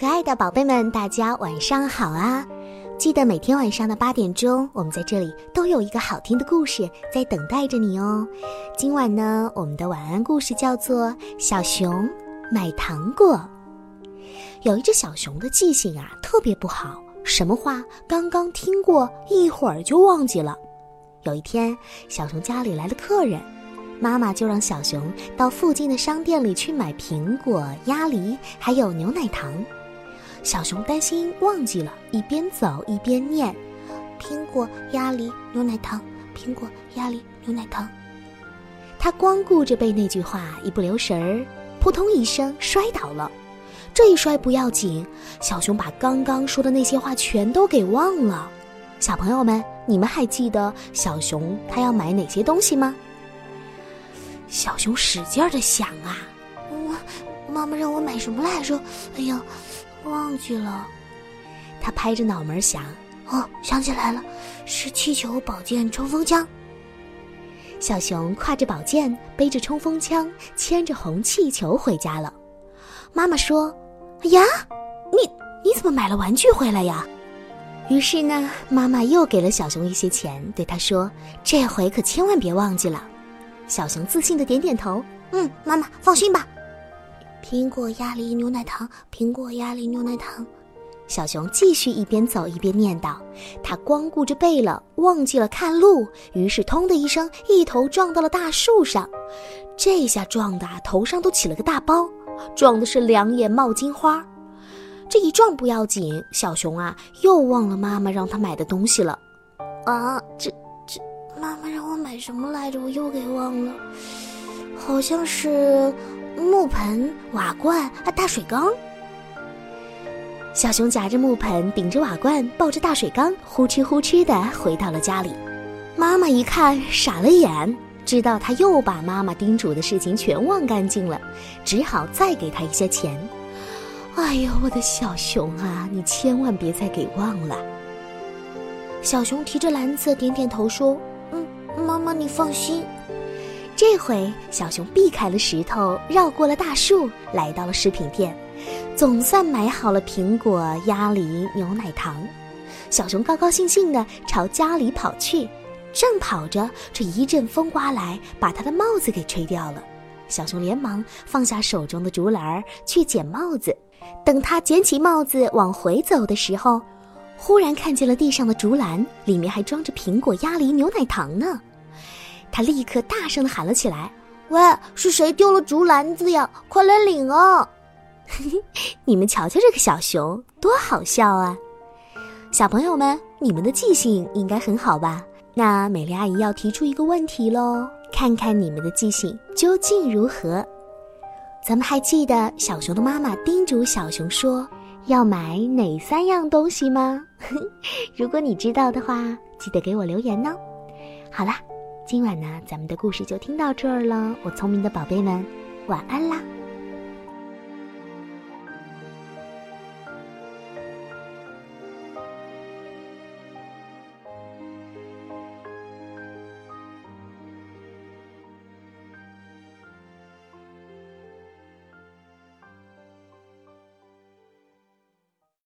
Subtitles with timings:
[0.00, 2.42] 可爱的宝贝们，大家晚上好啊！
[2.96, 8.26] 记得每天晚上的八点钟，我们在这里都有一个好听的故事在等待着你哦。
[8.78, 11.08] 今晚呢，我们的晚安故事叫做
[11.38, 12.08] 《小熊
[12.50, 13.34] 买糖果》。
[14.62, 20.56] 有一只小熊的记性啊特别不好，什么话刚刚听过，一会儿就忘记了。
[21.24, 21.76] 有一天，
[22.08, 23.38] 小熊家里来了客人。
[24.00, 29.52] 妈妈就让小熊到附近的商店里去买苹果、鸭梨，还有牛奶糖。
[30.42, 33.54] 小熊担心忘记了，一边走一边念
[34.18, 36.00] ：“苹果、鸭梨、牛奶糖，
[36.34, 37.88] 苹果、鸭梨、牛奶糖。”
[38.98, 41.46] 他光顾着背那句话，一不留神儿，
[41.80, 43.30] 扑通一声摔倒了。
[43.92, 45.06] 这一摔不要紧，
[45.40, 48.48] 小熊把刚刚说的那些话全都给忘了。
[48.98, 52.94] 小朋友们，你们还记得小熊他要买哪些东西吗？
[54.48, 56.18] 小熊使劲儿的想啊，
[56.70, 56.94] 我
[57.52, 58.78] 妈妈让我买什么来着？
[59.16, 59.40] 哎呀，
[60.04, 60.86] 忘记了。
[61.80, 62.84] 他拍着脑门想，
[63.30, 64.22] 哦，想起来了，
[64.66, 66.46] 是气球、宝剑、冲锋枪。
[67.78, 72.32] 小熊挎着宝剑，背着冲锋枪，牵着红气球回家了。
[73.14, 73.74] 妈妈说
[74.22, 74.42] ：“哎呀，
[75.10, 75.18] 你
[75.64, 77.06] 你怎么买了玩具回来呀？”
[77.88, 81.10] 于是呢，妈妈又给了小熊一些钱，对他说
[81.42, 83.02] ：“这回可千万别忘记了。”
[83.66, 85.02] 小熊自信的点点头，
[85.32, 86.46] 嗯，妈妈放心吧。
[87.42, 90.46] 苹果、鸭梨、牛奶糖，苹果、鸭梨、牛奶糖。
[91.06, 93.16] 小熊继续一边走一边念叨，
[93.62, 99.08] 他光顾着背了，忘记了看路，于是“通”的一声，一头撞到了大树上。
[99.76, 102.08] 这下撞的头上都起了个大包，
[102.54, 104.24] 撞的是两眼冒金花。
[105.08, 109.18] 这一撞不要紧，小熊啊又忘了妈妈让他买的东西了。
[109.86, 110.52] 啊，这。
[111.40, 112.78] 妈妈让我买什么来着？
[112.78, 113.72] 我又给忘了，
[114.86, 115.92] 好像是
[116.36, 118.68] 木盆、瓦罐啊，大水缸。
[120.54, 125.30] 小熊夹着木盆，顶着瓦罐，抱着大水缸，呼哧呼哧的回到了家里。
[125.96, 131.20] 妈妈一看傻了眼，知道他又把妈妈叮嘱的事情全忘干净了，
[131.64, 133.16] 只好再给他一些钱。
[134.16, 137.56] 哎呦，我的小熊啊，你千万别再给忘了。
[139.02, 140.96] 小熊提着篮子，点点头说。
[141.32, 141.46] 嗯
[141.86, 142.82] 妈妈，你放心。
[143.80, 148.36] 这回小熊避开了石头，绕过了大树，来到了食品店，
[148.94, 152.14] 总算买好了苹果、鸭梨、牛奶糖。
[152.90, 155.48] 小熊高高兴兴地朝家里跑去，
[155.94, 159.82] 正跑着，这一阵风刮来，把他的帽子给吹掉了。
[160.28, 163.74] 小熊连忙放下手中的竹篮儿去捡帽子。
[164.22, 166.78] 等他捡起帽子往回走的时候，
[167.34, 171.58] 忽然看见了地上的竹篮，里面还装着苹果、鸭梨、牛奶糖呢。
[172.52, 174.10] 他立刻大声的喊了起来
[174.50, 174.60] ：“喂，
[174.94, 176.48] 是谁丢了竹篮子呀？
[176.68, 177.68] 快来领啊！”
[179.04, 181.56] 你们瞧瞧这个小熊，多好笑啊！
[182.52, 185.24] 小朋友们，你们的记性应该很好吧？
[185.54, 190.64] 那美丽阿姨要提出一个问题喽，看看你们的记性究竟如何？
[191.66, 194.66] 咱们还记得小熊的妈妈叮嘱小熊说。
[195.06, 197.20] 要买哪三样东西吗？
[198.14, 199.24] 如果你知道的话，
[199.58, 200.54] 记得给我留言哦。
[201.32, 201.58] 好啦，
[202.10, 204.34] 今晚呢，咱们的故事就听到这儿了。
[204.42, 205.46] 我聪明的宝贝们，
[205.86, 206.42] 晚安啦。